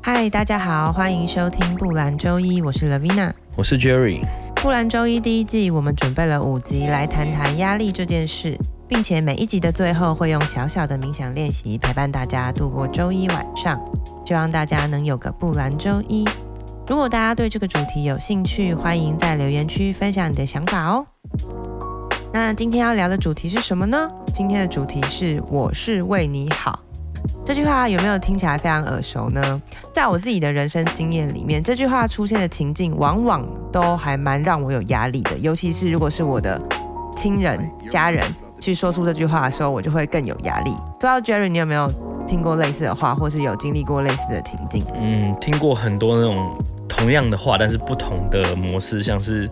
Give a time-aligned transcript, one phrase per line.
[0.00, 4.20] 嗨，大家好，欢迎收听布兰周一，我是 Lavina，我是 Jerry。
[4.56, 8.58] 布兰周一第一季，我们准备了五集来谈谈压力这件事，
[8.88, 13.78] 并且每一集的最后会用小小的冥想练习陪伴大家度过周一晚上，
[14.24, 16.26] 希望大家能有个布兰周一。
[16.86, 21.06] 如果大家对这个主题有兴趣，欢迎在留言区分享你的想法哦。
[22.32, 24.10] 那今天要聊的主题是什么呢？
[24.34, 26.80] 今天的主题是“我是为你好”。
[27.44, 29.62] 这句话有没有听起来非常耳熟呢？
[29.94, 36.60] 在我自己的人生经验里面，这句话出现的情境往往都还蛮让我有压力的，尤其是如果是我的
[37.16, 37.58] 亲人、
[37.90, 38.22] 家人
[38.60, 40.70] 去说出这句话的时候，我就会更有压力。
[40.70, 41.90] 不知道 Jerry，你有没有
[42.26, 44.84] 听过类似的话，或是有经历过类似的情境？
[44.94, 46.56] 嗯，听过很多那种
[46.98, 49.48] 同样的话，但是不同的模式，像是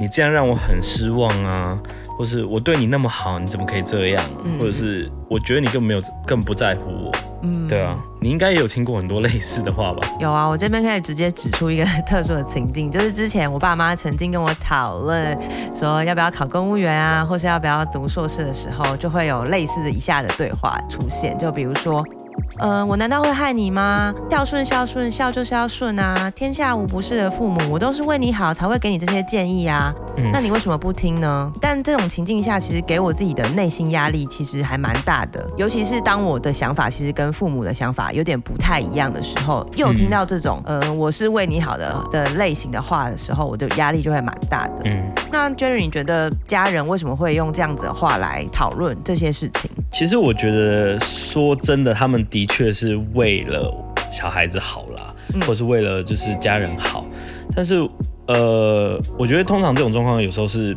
[0.00, 1.78] 你这样让我很失望啊。
[2.18, 4.24] 或是我对你那么好，你怎么可以这样？
[4.44, 7.12] 嗯、或者是我觉得你根本没有，更不在乎我。
[7.42, 10.08] 嗯，对啊，你应该也有听过很多类似的话吧？
[10.18, 15.38] 有啊，我这边可以直接指出一个 特殊的情境，就是之前我爸妈曾经跟我讨论
[15.72, 22.04] 说要不要考公务员啊，或是要不要读硕士的时候，就会有类似的以下的对话出现，就比如说。
[22.58, 24.12] 呃，我难道会害你吗？
[24.28, 26.30] 孝顺孝顺，孝就是要顺啊！
[26.34, 29.94] 天下无不是的父母，我都是为你好才会给你这些建议啊。
[30.16, 31.52] 嗯，那你为什么不听呢？
[31.60, 44.82] 但这种情境下，其实给我自己的内心压力其实还蛮大的，尤其是当我的想法其实跟父母的想法有点不太一样的时候，又听到这种呃，我是为你好的的类型的话的时候，我的压力就会蛮大的。
[44.86, 49.67] 嗯，那 Jerry，你觉得家人为什么会用这样子的话来讨论这些事情？
[49.90, 53.72] 其实我觉得说真的，他们的确是为了
[54.12, 57.04] 小孩子好啦，嗯、或是为了就是家人好。
[57.54, 57.76] 但是，
[58.26, 60.76] 呃，我觉得通常这种状况有时候是。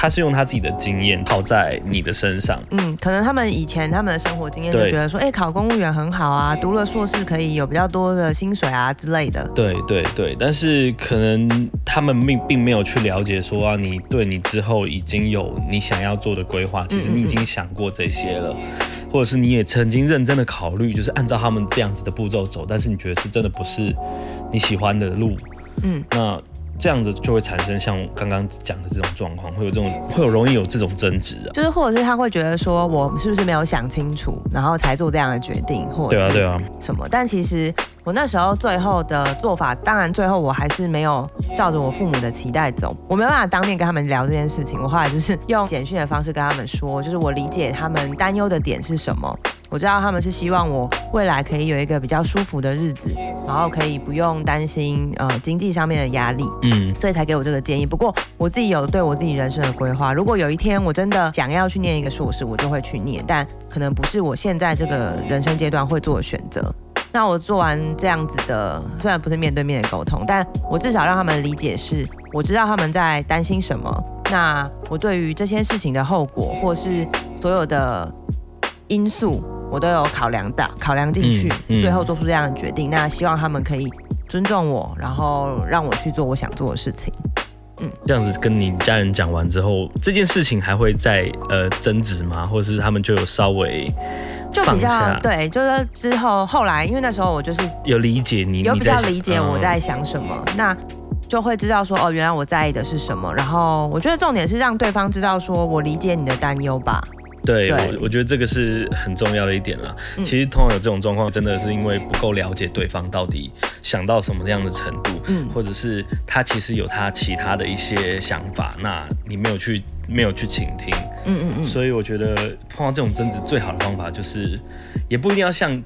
[0.00, 9.46] 他是用他自己的经验套在你的身上，嗯，可能他们以前他们的生活经验就觉得说，哎、欸，考公务员很好啊，读了硕士可以有比较多的薪水啊之类的。
[9.54, 23.94] 对对对，但是可能他们并并没有去了解说啊，你对你之后已经有你想要做的规划，其实你已经想过这些了，嗯嗯嗯，或者是你也曾经认真的考虑，就是按照他们这样子的步骤走，但是你觉得这真的不是
[24.50, 25.36] 你喜欢的路，
[25.82, 26.40] 嗯，那。
[26.80, 37.06] 这样子就会产生像刚刚讲的这种状况，会有这种会有容易有这种争执啊，就是或者是他会觉得说，我是不是没有想清楚，然后才做这样的决定，或者对啊对啊什么？
[37.10, 49.38] 但其实我那时候最后的做法，当然最后我还是没有照着我父母的期待走，我没办法当面跟他们聊这件事情，我后来就是用简讯的方式跟他们说，就是我理解他们担忧的点是什么。
[49.70, 53.08] 我知道他们是希望我未来可以有一个比较舒服的日子，
[53.46, 57.86] 然后可以不用担心呃经济上面的压力，嗯，所以才给我这个建议。
[57.86, 66.74] 不过我自己有对我自己人生的规划，如果有一天我真的想要去念一个硕士，我就会去念，但可能不是我现在这个人生阶段会做的选择。
[67.12, 74.04] 那我做完这样子的，虽然不是面对面的沟通，但我至少让他们理解是，我知道他们在担心什么。
[74.32, 77.06] 那我对于这些事情的后果，或是
[77.40, 78.12] 所有的
[78.88, 79.40] 因素。
[79.70, 82.90] 我都有考量到，考量进去，嗯嗯、最后做出这样的决定。
[82.90, 83.88] 那希望他们可以
[84.28, 87.12] 尊重我，然后让我去做我想做的事情。
[87.82, 92.44] 嗯，这样子跟你家人讲完之后，这件事情还会再呃争执吗？
[92.44, 93.90] 或者是他们就有稍微
[94.52, 100.76] 就比较对，就是之后后来，因为那时候我就是有理解你，有比较理解我在想什么，嗯、那
[101.26, 103.32] 就会知道说哦，原来我在意的是什么。
[103.34, 107.00] 然后我觉得重点是让对方知道说我理解你的担忧吧。
[107.44, 109.94] 对，对我我觉得这个是很重要的一点啦。
[110.16, 113.50] 嗯、其实通常有这种状况，真的是因为不够了解对方到底
[113.82, 120.94] 想到什么样的程度，嗯，或者是他其实有他其他的一些想法，那你没有去没有去倾听，
[121.26, 121.64] 嗯嗯嗯。
[121.64, 122.34] 所以我觉得
[122.68, 124.58] 碰到这种争执，最好的方法就是，
[125.08, 125.82] 也不一定要像。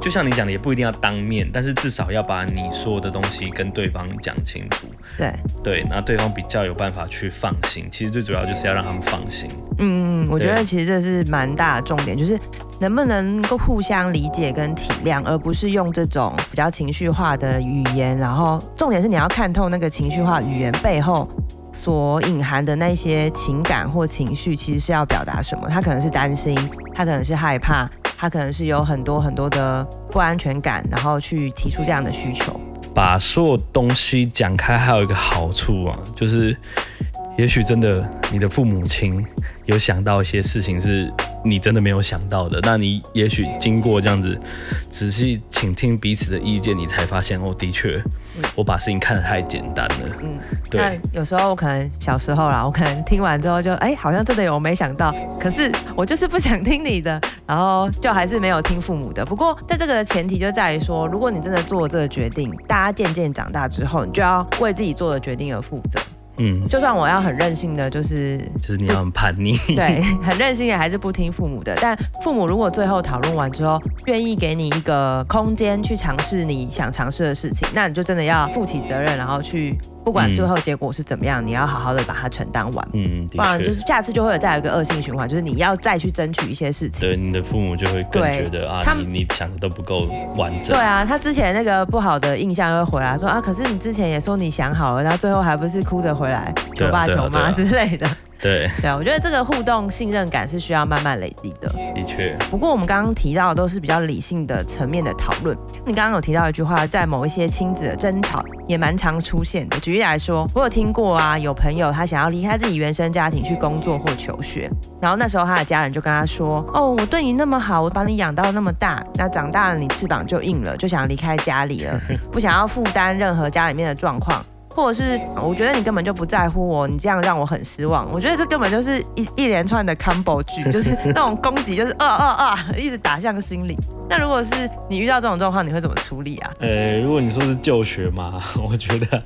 [0.00, 4.86] 就像你讲的，也不一定要当面，但是至少要把你说的东西跟对方讲清楚。
[5.18, 5.30] 对
[5.62, 7.86] 对，那对方比较有办法去放心。
[7.92, 9.50] 其实最主要就是要让他们放心。
[9.78, 12.38] 嗯嗯，我觉得其实这是蛮大的重点，就是
[12.80, 18.16] 能不能够互相理解跟体谅，而不是用这种比较情绪化的语言。
[18.16, 21.28] 然后重点是你要看透那个情绪化语言背后
[21.72, 25.68] 所隐含的那些情感或情绪，其实是要表达什么。
[25.68, 26.56] 他可能是担心，
[26.94, 27.86] 他可能是害怕。
[28.18, 32.58] 他可能是有很多很多的不安全感，然后去提出这样的需求。
[32.92, 36.56] 把所有东西讲开，还有一个好处啊，就是
[37.40, 39.24] 也许真的你的父母亲
[39.64, 41.10] 有想到一些事情是
[41.42, 44.38] 你真的没有想到的，那你也许经过这样子
[44.90, 47.98] 仔细倾听彼此的意见，你才发现哦，的确，
[48.54, 50.16] 我把事情看得太简单了。
[50.22, 50.38] 嗯，
[50.68, 50.82] 对。
[50.82, 55.10] 那有时候我可能小时候啦，我可能听完之后就哎、欸，好像真的有我没想到，
[55.40, 59.24] 可是我就是不想听你的，然后就还是没有听父母的。
[59.24, 65.98] 不过在这个的前提就在于说，如果你真的做了这个决定，大家渐渐长大之后，你就要为自己做的决定而负责。
[66.38, 71.76] 嗯，就算我要很任性的，就是就是你要很叛逆， 对，很任性的还是不听父母的。
[71.80, 79.78] 但父母如果最后讨论完之后，愿意给你一个空间去尝试你想尝试的事情，那你就真的要负起责任，然后去。
[80.04, 98.08] 不管最后结果是怎么样，嗯、你要好好的把它承担完，嗯，不然就是下次就会有再有一个恶性循环，就是你要再去争取一些事情，对，你的父母就会更觉得啊，他你你想的都不够完整，对啊，他之前那个不好的印象又回来，说啊，可是你之前也说你想好了，然后最后还不是哭着回来求爸求妈之类的。
[98.42, 101.68] 对对，我觉得这个互动信任感是需要慢慢累积的。
[101.94, 105.56] 的确，不过我们刚刚提到的都是比较理性的层面的讨论。
[105.84, 109.78] 你刚刚有提到一句话，在某一些亲子的争吵也蛮常出现的。
[109.80, 114.70] 举例来说，我有听过啊，有朋友他想要离开自己原生家庭去工作或求学，
[115.00, 122.00] 然后那时候他的家人就跟他说：“哦，我对你那么好，我把你养到那么大，那长大了你翅膀就硬了，就想离开家里了，
[122.32, 124.42] 不想要负担任何家里面的状况。”
[124.74, 128.10] 或者是我觉得你根本就不在乎我，你这样让我很失望。
[128.12, 133.76] 我觉得这根本就是一一连串的 combo 剧， 就是那种攻击，就是啊啊啊，一直打向心里。
[134.08, 136.50] 那如果是你遇到这种状况，你会怎么处理啊？
[136.58, 139.22] 呃、欸，如果你说是就学嘛， 我觉得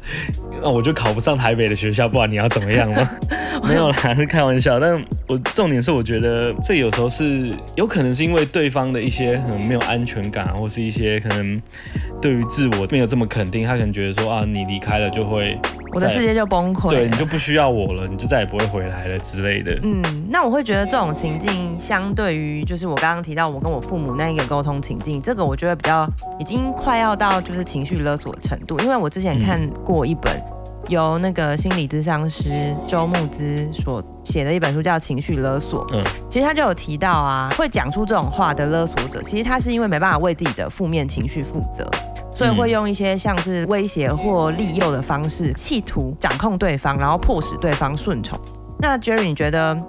[0.63, 3.11] 那我就考不上台北的学校，不然你要怎么样吗？
[3.67, 4.79] 没有啦，是开玩笑。
[4.79, 11.61] 但我重点是，我觉得这有时候是有可能是因为对方的一些可能没有安全感，或是一些可能
[12.21, 15.44] 对于自我没有这么肯定，他可能觉得说啊，你离开了就会。
[15.93, 19.79] 我的世界就崩溃，对，你就不需要我了，你就再也不会回来了之类的。
[19.85, 26.05] 嗯，那我会觉得这种情境，相对于就是我刚刚提到我跟我父母那一个沟通情境，这个我觉得比较
[26.39, 28.81] 已经快要到就是情绪勒索的程度。
[28.81, 30.43] 因为我之前看过一本
[30.89, 35.87] 由那个心理咨商师周木之所写的一本书，叫《情绪勒索》。
[35.93, 41.89] 嗯，其实他就有提到啊，会讲出这种话的勒索者，其实他是因为没办法为自己的负面情绪负责。
[42.35, 48.39] 所以会用一些像是威胁或利诱的方式，企图掌控对方，然后迫使对方顺从。
[48.79, 49.81] 那 Jerry，你觉得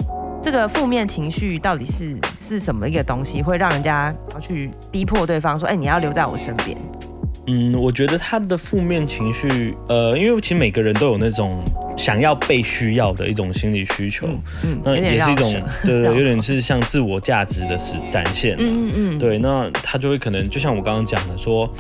[0.42, 6.78] 这个负面情绪到底是是什么一个东西，会让人家要去逼迫对方说：“哎，你要留在我身边？”
[7.48, 11.64] 嗯，我觉得他的负面情绪，呃，因为其实每个人都有那种
[11.96, 15.54] 想要被需要的一种心理需求，嗯，嗯，那也是一种，
[15.84, 21.72] 对对，有点是像自我价值的是展现，嗯嗯嗯，对，那他就会可能就像我刚刚讲的说。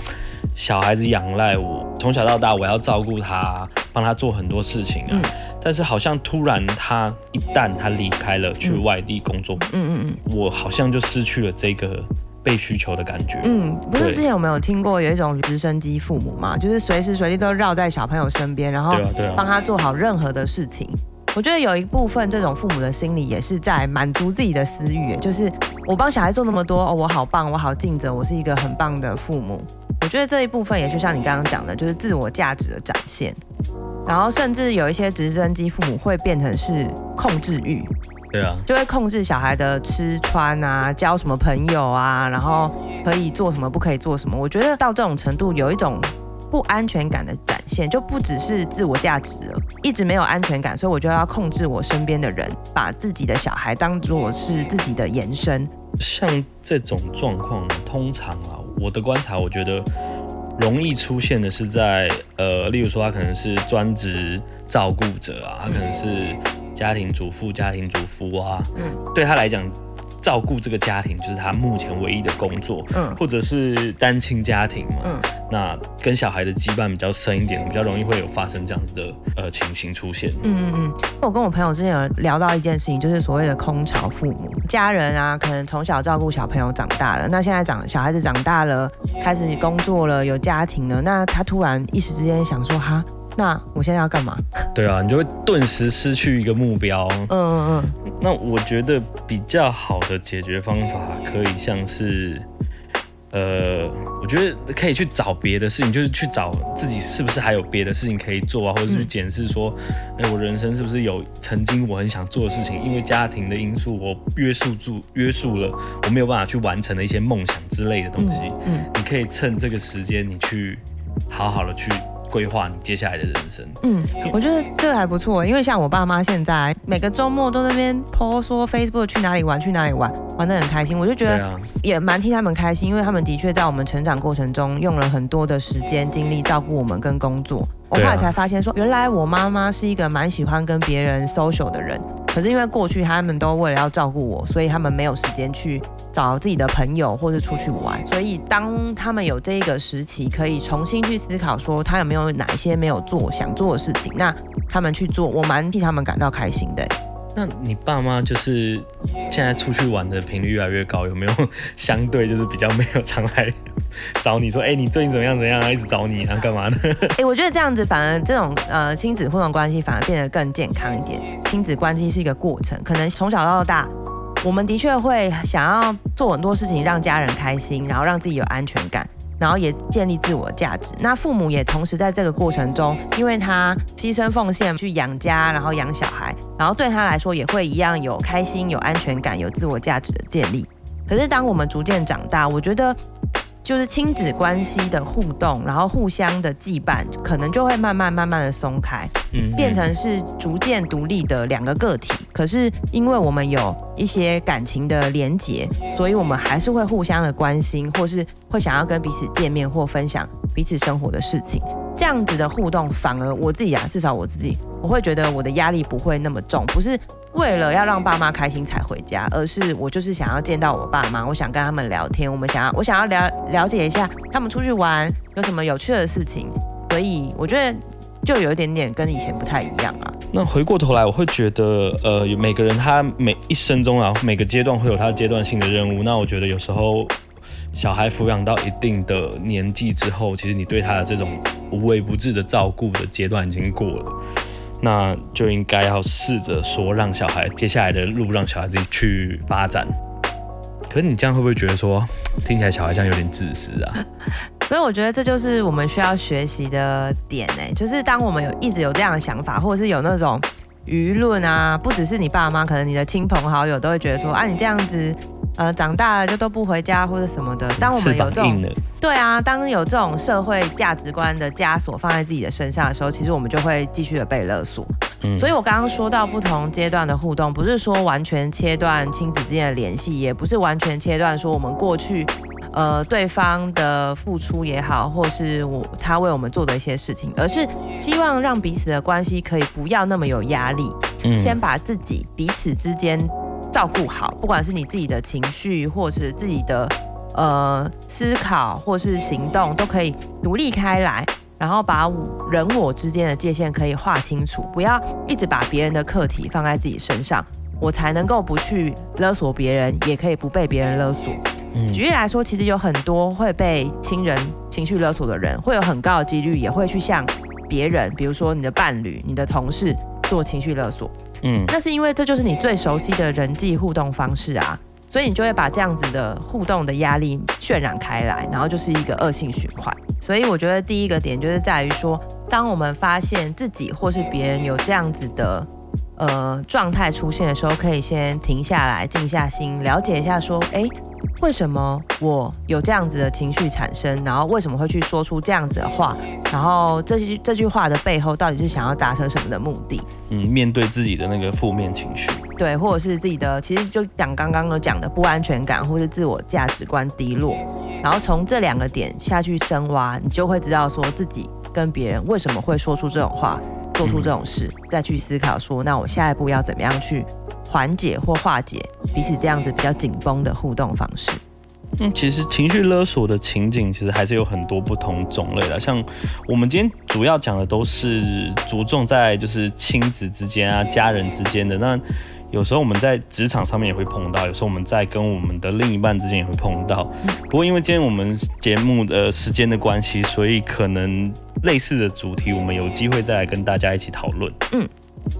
[0.53, 5.09] 小孩子仰赖我，从小到大我要照顾他，帮他做很多事情啊。
[5.11, 5.21] 嗯、
[5.59, 12.01] 但是好像突然他一旦他离开了，去外地工作，嗯嗯嗯，我好像就失去了这个
[12.45, 13.41] 被需求的感觉。
[13.43, 16.55] 嗯，不是之前有没有听过有一种直升机父母嘛？
[16.55, 18.95] 就是随时随地都绕在小朋友身边，然后
[19.35, 20.87] 帮他做好任何的事情。
[21.35, 25.51] 我觉得有一部分这种父母的心理也是在满足自己的私欲，就是
[25.87, 29.61] 我帮小孩做那么多，哦，我好棒，我好尽责，我是一个很棒的父母。
[30.01, 33.35] 我觉得这一部分也就像你刚刚讲的，就是自我价值的展现，
[34.07, 36.87] 然后甚至有一些直升机父母会变成是
[37.17, 37.83] 控制欲，
[38.35, 42.69] 对啊，就会控制小孩的吃穿啊，交什么朋友啊，然后
[43.03, 44.37] 可以做什么，不可以做什么。
[44.37, 45.99] 我觉得到这种程度，有一种
[46.51, 55.67] 不安全感的展现，就不只是自我价值了，一直没有安全感，所以我就要控制我身边的人，把自己的小孩当做是自己的延伸。
[55.99, 56.29] 像
[56.61, 58.59] 这种状况，通常啊。
[58.77, 59.81] 我的观察，我觉得
[60.59, 66.35] 容易出现的是在呃，例如说他可能是专职照顾者啊，他可能是
[66.75, 68.83] 家庭主妇、家庭主夫啊，嗯，
[69.15, 69.63] 对他来讲。
[70.21, 75.19] 照顾这个家庭就是他目前唯一的工作，嗯，或者是单亲家庭嘛，嗯，
[75.51, 80.31] 那跟小孩的羁绊比较深一点，比较容易会有发生这样子的呃情形出现。
[80.41, 88.91] 嗯嗯嗯，我跟我朋友之前有聊到一件事情，就是所谓的空巢父母，家人啊，可能从小照顾小朋友长大了，那现在长小孩子长大了，
[89.21, 93.05] 开始工作了，有家庭了，那他突然一时之间想说哈。
[93.37, 94.37] 那我现在要干嘛？
[94.73, 97.07] 对啊，你就会顿时失去一个目标。
[97.11, 98.13] 嗯嗯嗯。
[98.21, 102.41] 那我觉得比较好的解决方法，可以像是，
[103.31, 103.89] 呃，
[104.21, 109.75] 我觉得可以去找别的事情，就是去找自己是不是还有别的事情可以做啊，或者是去检视说，
[110.17, 118.43] 哎、嗯欸，我人生是不是有曾经我很想做的事情，因为家庭的因素，我约束住约束了，我没有办法去完成的一些梦想之类的东西。
[118.65, 118.79] 嗯。
[118.79, 120.79] 嗯，你可以趁这个时间，你去
[121.29, 121.91] 好好的去。
[122.35, 123.65] 规划你接下来的人生。
[123.83, 130.99] 嗯，我觉得这个还不错，因为像我爸妈现在每个周末都在那边 po 说 Facebook 去哪里玩，去哪里玩，玩得很开心。
[130.99, 137.65] 我就觉得也蛮替他们开心，因为他们的确在我们成长过程中用了很多的时间精力照顾我们跟工作。
[137.87, 141.97] 我后来才发现说，原来我妈妈是一个蛮喜欢跟别人 social 的人。
[142.35, 148.05] 可是因为过去他们都为了要照顾我，所以他们没有时间去找自己的朋友或者出去玩。
[148.05, 154.35] 所以当他们有这一个时期，可以重新去思考说他有没有哪一些没有做想做的事情，那
[154.67, 156.85] 他们去做，我蛮替他们感到开心的。
[157.35, 158.79] 那你爸妈就是
[159.29, 161.33] 现在出去玩的频率越来越高，有没有
[161.75, 163.51] 相对就是比较没有常来
[164.23, 165.35] 找你说，哎、欸，你最近怎么样？
[165.35, 165.69] 怎么样啊？
[165.69, 166.37] 一直找你啊？
[166.41, 166.77] 干嘛呢？
[167.11, 171.21] 哎、欸，我觉得这样子反而这种呃亲子互动关系反而变得更健康一点。
[171.45, 173.87] 亲子关系是一个过程，可能从小到大，
[174.43, 179.05] 我们的确会想要做很多事情让家人开心，然后让自己有安全感。
[179.39, 180.93] 然后也建立自我价值。
[180.99, 190.65] 那父母也同时在这个过程中，因为他牺牲奉献去养家，然后养小孩，然后对他来说也会一样有开心、有安全感、有自我价值的建立。
[191.07, 192.95] 可是当我们逐渐长大，我觉得。
[193.65, 202.13] 就是亲子关系的互动，然后互相的羁绊，可能就会慢慢慢慢的松开，嗯，变成是逐渐独立的两个个体。
[202.31, 205.67] 可是因为我们有一些感情的连结，
[205.97, 211.59] 所以我们还是会互相的关心，或是会想要跟彼此见面或分享彼此生活的事情。
[211.95, 216.99] 这样子的互动，反而我自己啊，至少我自己，我会觉得我的压力不会那么重，不是。
[217.33, 226.49] 为了要让爸妈开心才回家，而是我就是想要见到我爸妈，我想跟他们聊天，我们想要我想要了了解一下他们出去玩有什么有趣的事情，
[226.89, 227.77] 所以我觉得
[228.23, 230.13] 就有一点点跟以前不太一样啊。
[230.31, 236.03] 那回过头来，我会觉得，呃，每个人他每一生中啊，每个阶段会有他阶段性的任务。
[236.03, 237.05] 那我觉得有时候
[237.73, 241.37] 小孩抚养到一定的年纪之后，其实你对他的这种
[241.75, 244.11] 无微不至的照顾的阶段已经过了。
[244.81, 249.87] 那就应该要试着说，让小孩接下来的路让小孩自己去发展。
[250.89, 252.05] 可是你这样会不会觉得说，
[252.45, 254.05] 听起来小孩像有点自私啊？
[254.67, 260.39] 所以我觉得这就是我们需要学习的点呢，就是当我们有一直有这样的想法，或者是有那种
[260.85, 265.15] 舆论啊，不只是你爸妈，可能你的亲朋好友都会觉得说，啊，你这样子。
[265.57, 267.67] 呃，长大了就都不回家或者什么的。
[267.79, 268.61] 当我们有这种，
[268.99, 274.85] 对啊，当有这种社会价值观的枷锁放在自己的身上的时候，其实我们就会继续的被勒索。
[275.21, 282.25] 嗯，所以我刚刚说到不同阶段的互动，不是说完全切断亲子之间的联系，也不是完全切断说我们过去，
[282.73, 287.65] 呃，对方的付出也好，或是我他为我们做的一些事情，而是
[287.97, 290.91] 希望让彼此的关系可以不要那么有压力。
[291.23, 293.17] 嗯，先把自己彼此之间。
[293.75, 296.87] 照顾好，不管是你自己的情绪，或是自己的
[297.33, 301.25] 呃思考，或是行动，都可以独立开来，
[301.57, 302.09] 然后把
[302.49, 307.45] 人我之间的界限可以划清楚，不要一直把别人的课题放在自己身上，
[307.81, 311.33] 我才能够不去勒索别人，也可以不被别人勒索。
[311.73, 314.39] 嗯，举例来说，其实有很多会被亲人
[314.69, 317.25] 情绪勒索的人，会有很高的几率也会去向
[317.67, 319.93] 别人，比如说你的伴侣、你的同事
[320.29, 321.11] 做情绪勒索。
[321.47, 329.95] 嗯，那是因为这就是你最熟悉的人际互动方式啊，所以你就会把这样子的互动的压力渲染开来，然后就是一个恶性循环。
[330.19, 335.67] 所以我觉得第一个点就是在于说，当我们发现自己或是别人有这样子的
[336.17, 340.83] 呃状态出现的时候，可以先停下来，静下心，了解一下说，哎。
[341.41, 344.23] 为什么我有这样子的情绪产生？
[344.23, 346.15] 然后为什么会去说出这样子的话？
[346.51, 350.01] 然后这些这句话的背后到底是想要达成什么的目的？
[350.29, 357.55] 嗯，面对自己的那个负面情绪，对，或者是自己的，其实就讲刚刚有讲的不安全感，或是自我价值观低落。
[358.03, 363.59] 然后从这两个点下去深挖，你就会知道说自己跟别人为什么会说出这种话，
[363.93, 367.25] 做出这种事，嗯、再去思考说，那我下一步要怎么样去？
[367.75, 368.81] 缓解或化解
[369.13, 371.29] 彼此这样子比较紧绷的互动方式。
[371.99, 375.77] 嗯，其实情绪勒索的情景其实还是有很多不同种类的。
[375.77, 376.01] 像
[376.47, 381.77] 我们今天主要讲的都是着重在就是亲子之间啊、家人之间的。
[381.77, 381.99] 那
[382.49, 387.03] 有时候我们在职场上面也会碰到，有时候我们在跟我们的另一半之间也会碰到。
[387.49, 391.29] 不过因为今天我们节目的时间的关系，所以可能
[391.63, 394.49] 类似的主题我们有机会再来跟大家一起讨论。
[394.71, 394.87] 嗯。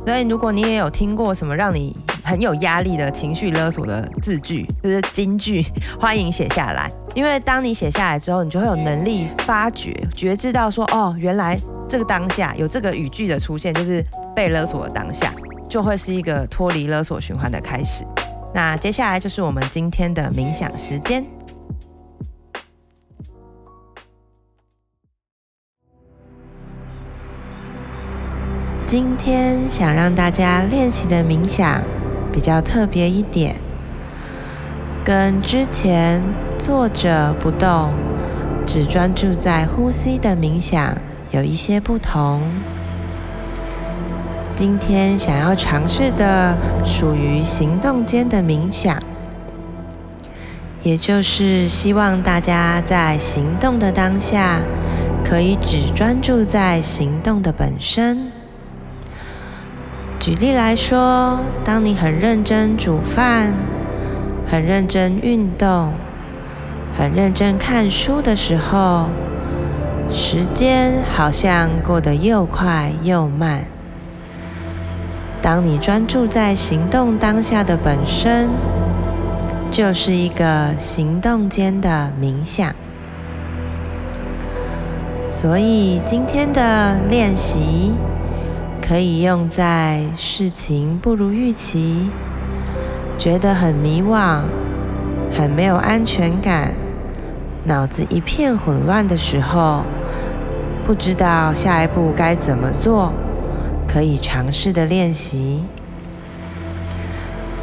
[0.03, 5.63] 所以，如果你也有听过什么让你很有压力的情绪勒索的字句，就是金句，
[6.01, 6.91] 欢迎写下来。
[7.13, 14.03] 因为当你写下来之后，你就会有能力发觉、觉知到说，哦，原来这个当下有这个语句的出现，就是
[14.35, 15.31] 被勒索的当下，
[15.69, 18.03] 就会是一个脱离勒索循环的开始。
[18.53, 21.23] 那接下来就是我们今天的冥想时间。
[28.87, 31.81] 今天想让大家练习的冥想
[32.35, 33.55] 比较特别一点，
[35.05, 36.21] 跟之前
[36.59, 37.93] 坐着不动，
[38.67, 40.97] 只专注在呼吸的冥想
[41.31, 42.41] 有一些不同。
[44.53, 49.01] 今天想要尝试的属于行动间的冥想，
[50.83, 54.59] 也就是希望大家在行动的当下，
[55.23, 58.34] 可以只专注在行动的本身。
[60.25, 63.53] 举例来说，当你很认真煮饭、
[64.47, 65.93] 很认真运动、
[66.97, 69.05] 很认真看书的时候，
[70.09, 73.65] 时间好像过得又快又慢。
[75.43, 78.49] 当你专注在行动当下的本身，
[79.69, 82.73] 就是一个行动间的冥想。
[85.21, 87.93] 所以今天的练习。
[88.87, 92.11] 可以用在事情不如预期，
[93.17, 94.41] 觉得很迷惘、
[95.33, 96.71] 很没有安全感、
[97.63, 99.81] 脑子一片混乱的时候，
[100.85, 103.11] 不知道下一步该怎么做，
[103.87, 105.63] 可以尝试的练习。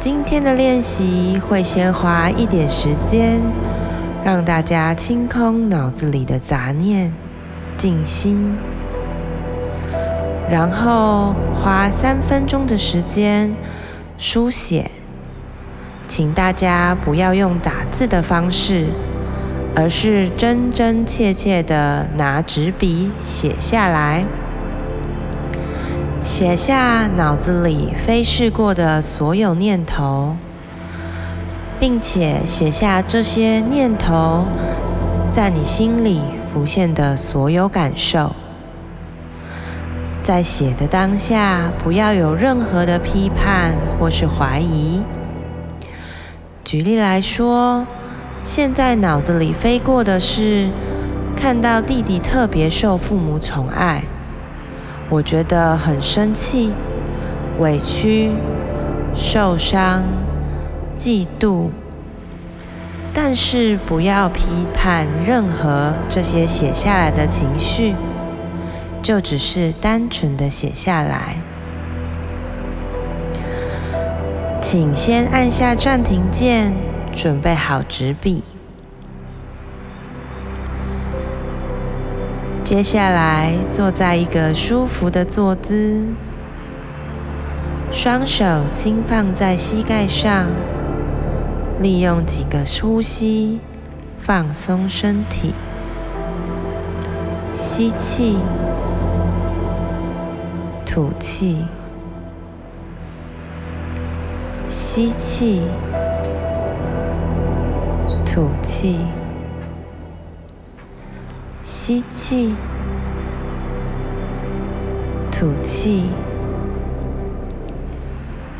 [0.01, 3.39] 今天的练习会先花一点时间，
[4.25, 7.13] 让大家清空脑子里的杂念，
[7.77, 8.57] 静心。
[10.49, 13.55] 然后花三分钟的时间
[14.17, 14.91] 书写，
[16.07, 18.87] 请大家不要用打字的方式，
[19.75, 24.23] 而是真真切切的拿纸笔写下来，
[26.21, 30.35] 写下脑子里飞逝过的所有念头，
[31.79, 34.45] 并且写下这些念头
[35.31, 36.21] 在你心里
[36.53, 38.31] 浮现的所有感受。
[40.23, 45.01] 在写的当下，不要有任何的批判或是怀疑。
[46.63, 47.85] 举例来说，
[48.41, 50.69] 现在脑子里飞过的是
[51.35, 54.03] 看到弟弟特别受父母宠爱，
[55.09, 56.71] 我觉得很生气、
[57.59, 58.31] 委屈、
[59.13, 60.03] 受伤、
[60.97, 61.67] 嫉妒。
[63.13, 67.93] 但是不要批判任何这些写下来的情绪。
[69.03, 71.35] 就只是单纯的写下来，
[74.61, 76.73] 请先按下暂停键，
[77.13, 78.43] 准备好纸笔。
[82.63, 86.07] 接下来，坐在一个舒服的坐姿，
[87.91, 90.47] 双手轻放在膝盖上，
[91.81, 93.59] 利用几个呼吸
[94.17, 95.53] 放松身体，
[97.51, 98.37] 吸气。
[100.93, 101.65] 吐气，
[104.69, 105.63] 吸气，
[108.23, 108.99] 吐气，
[111.63, 112.53] 吸气，
[115.31, 116.11] 吐气。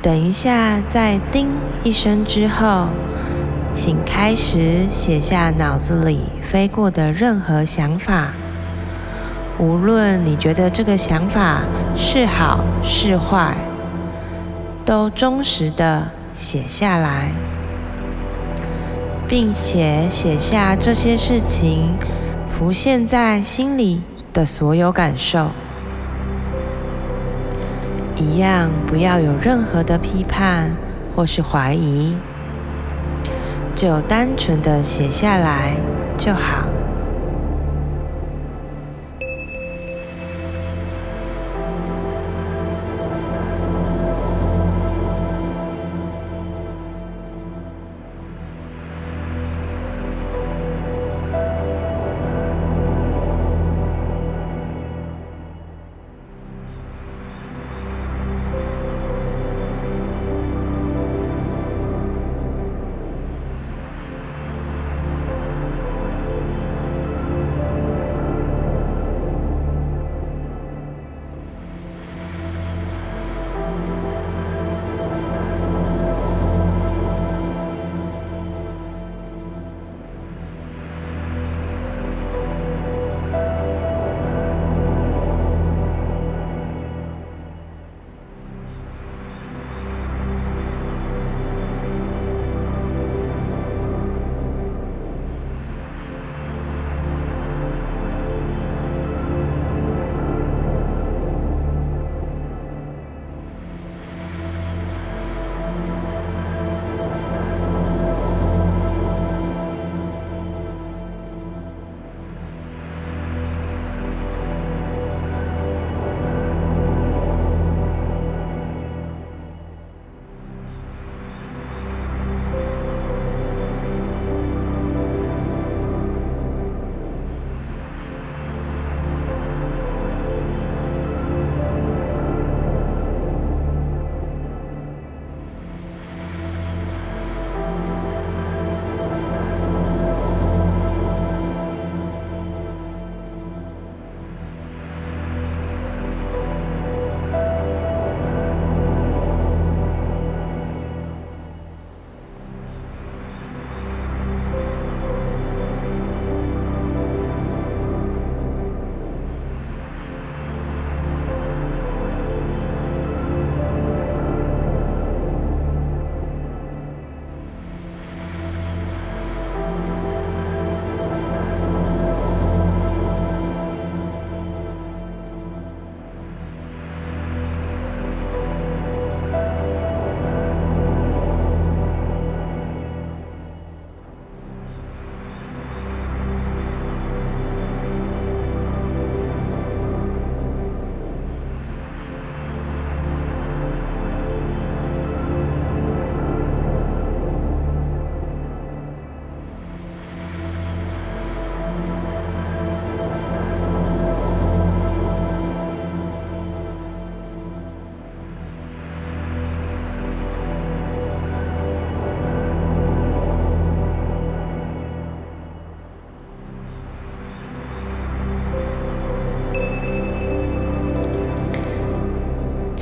[0.02, 1.48] 等一下，在“叮”
[1.86, 2.88] 一声之后，
[3.72, 8.34] 请开始写下脑子里飞过的任何想法。
[9.60, 11.62] 无论你觉得这个想法
[11.96, 13.56] 是好是坏，
[14.84, 17.32] 都忠实的写下来，
[19.28, 21.94] 并且写下这些事情
[22.52, 24.02] 浮现在心里
[24.34, 25.52] 的所有感受。
[28.16, 30.72] 一样，不要有任何的批判
[31.16, 32.16] 或是怀疑，
[33.76, 35.76] 就单纯的写下来
[36.18, 36.73] 就好。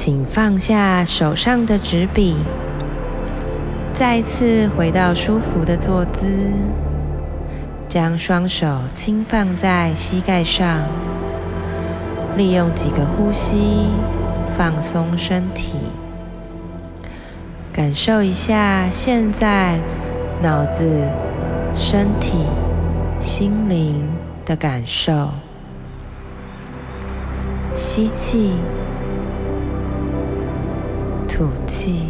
[0.04, 2.36] 请放下手上的纸笔，
[3.94, 6.52] 再次回到舒服的坐姿，
[7.88, 10.88] 将双手轻放在膝盖上，
[12.36, 13.92] 利用几个呼吸
[14.58, 15.74] 放松身体，
[17.72, 19.78] 感受一下现在
[20.42, 21.08] 脑子、
[21.76, 22.40] 身体、
[23.20, 24.04] 心灵
[24.48, 25.30] 的感受。
[27.76, 28.54] 吸气。
[31.42, 32.08] 吐气，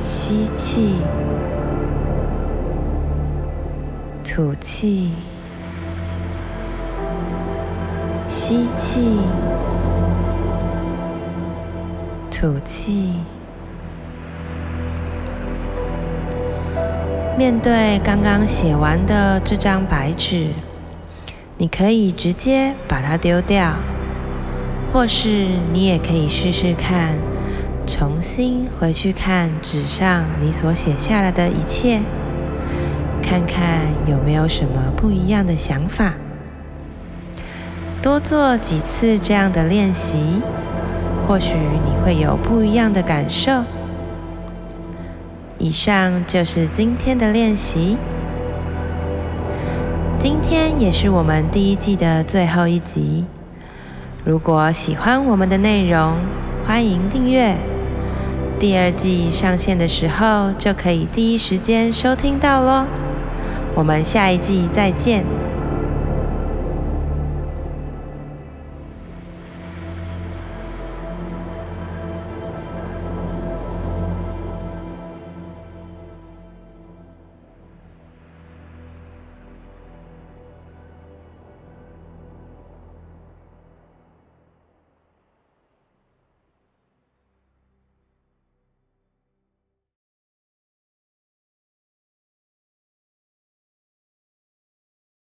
[0.00, 0.94] 吸气，
[4.22, 5.10] 吐气，
[8.28, 9.18] 吸气，
[12.30, 13.14] 吐气。
[17.36, 20.50] 面对刚刚写完的这张白纸，
[21.58, 23.72] 你可以直接把它丢掉。
[24.92, 27.18] 或是你也可以试试看，
[27.86, 32.00] 重新回去看纸上你所写下来的一切，
[33.22, 36.14] 看看有没有什么不一样的想法。
[38.00, 40.40] 多做几次这样的练习，
[41.26, 43.64] 或许你会有不一样的感受。
[45.58, 47.96] 以上就是今天的练习，
[50.18, 53.24] 今天也是我们第一季的最后一集。
[54.26, 56.16] 如果喜欢我们的内容，
[56.66, 57.54] 欢迎订阅。
[58.58, 62.86] 第二季上线的时候，就可以第一时间收听到喽。
[63.76, 65.24] 我们下一季再见。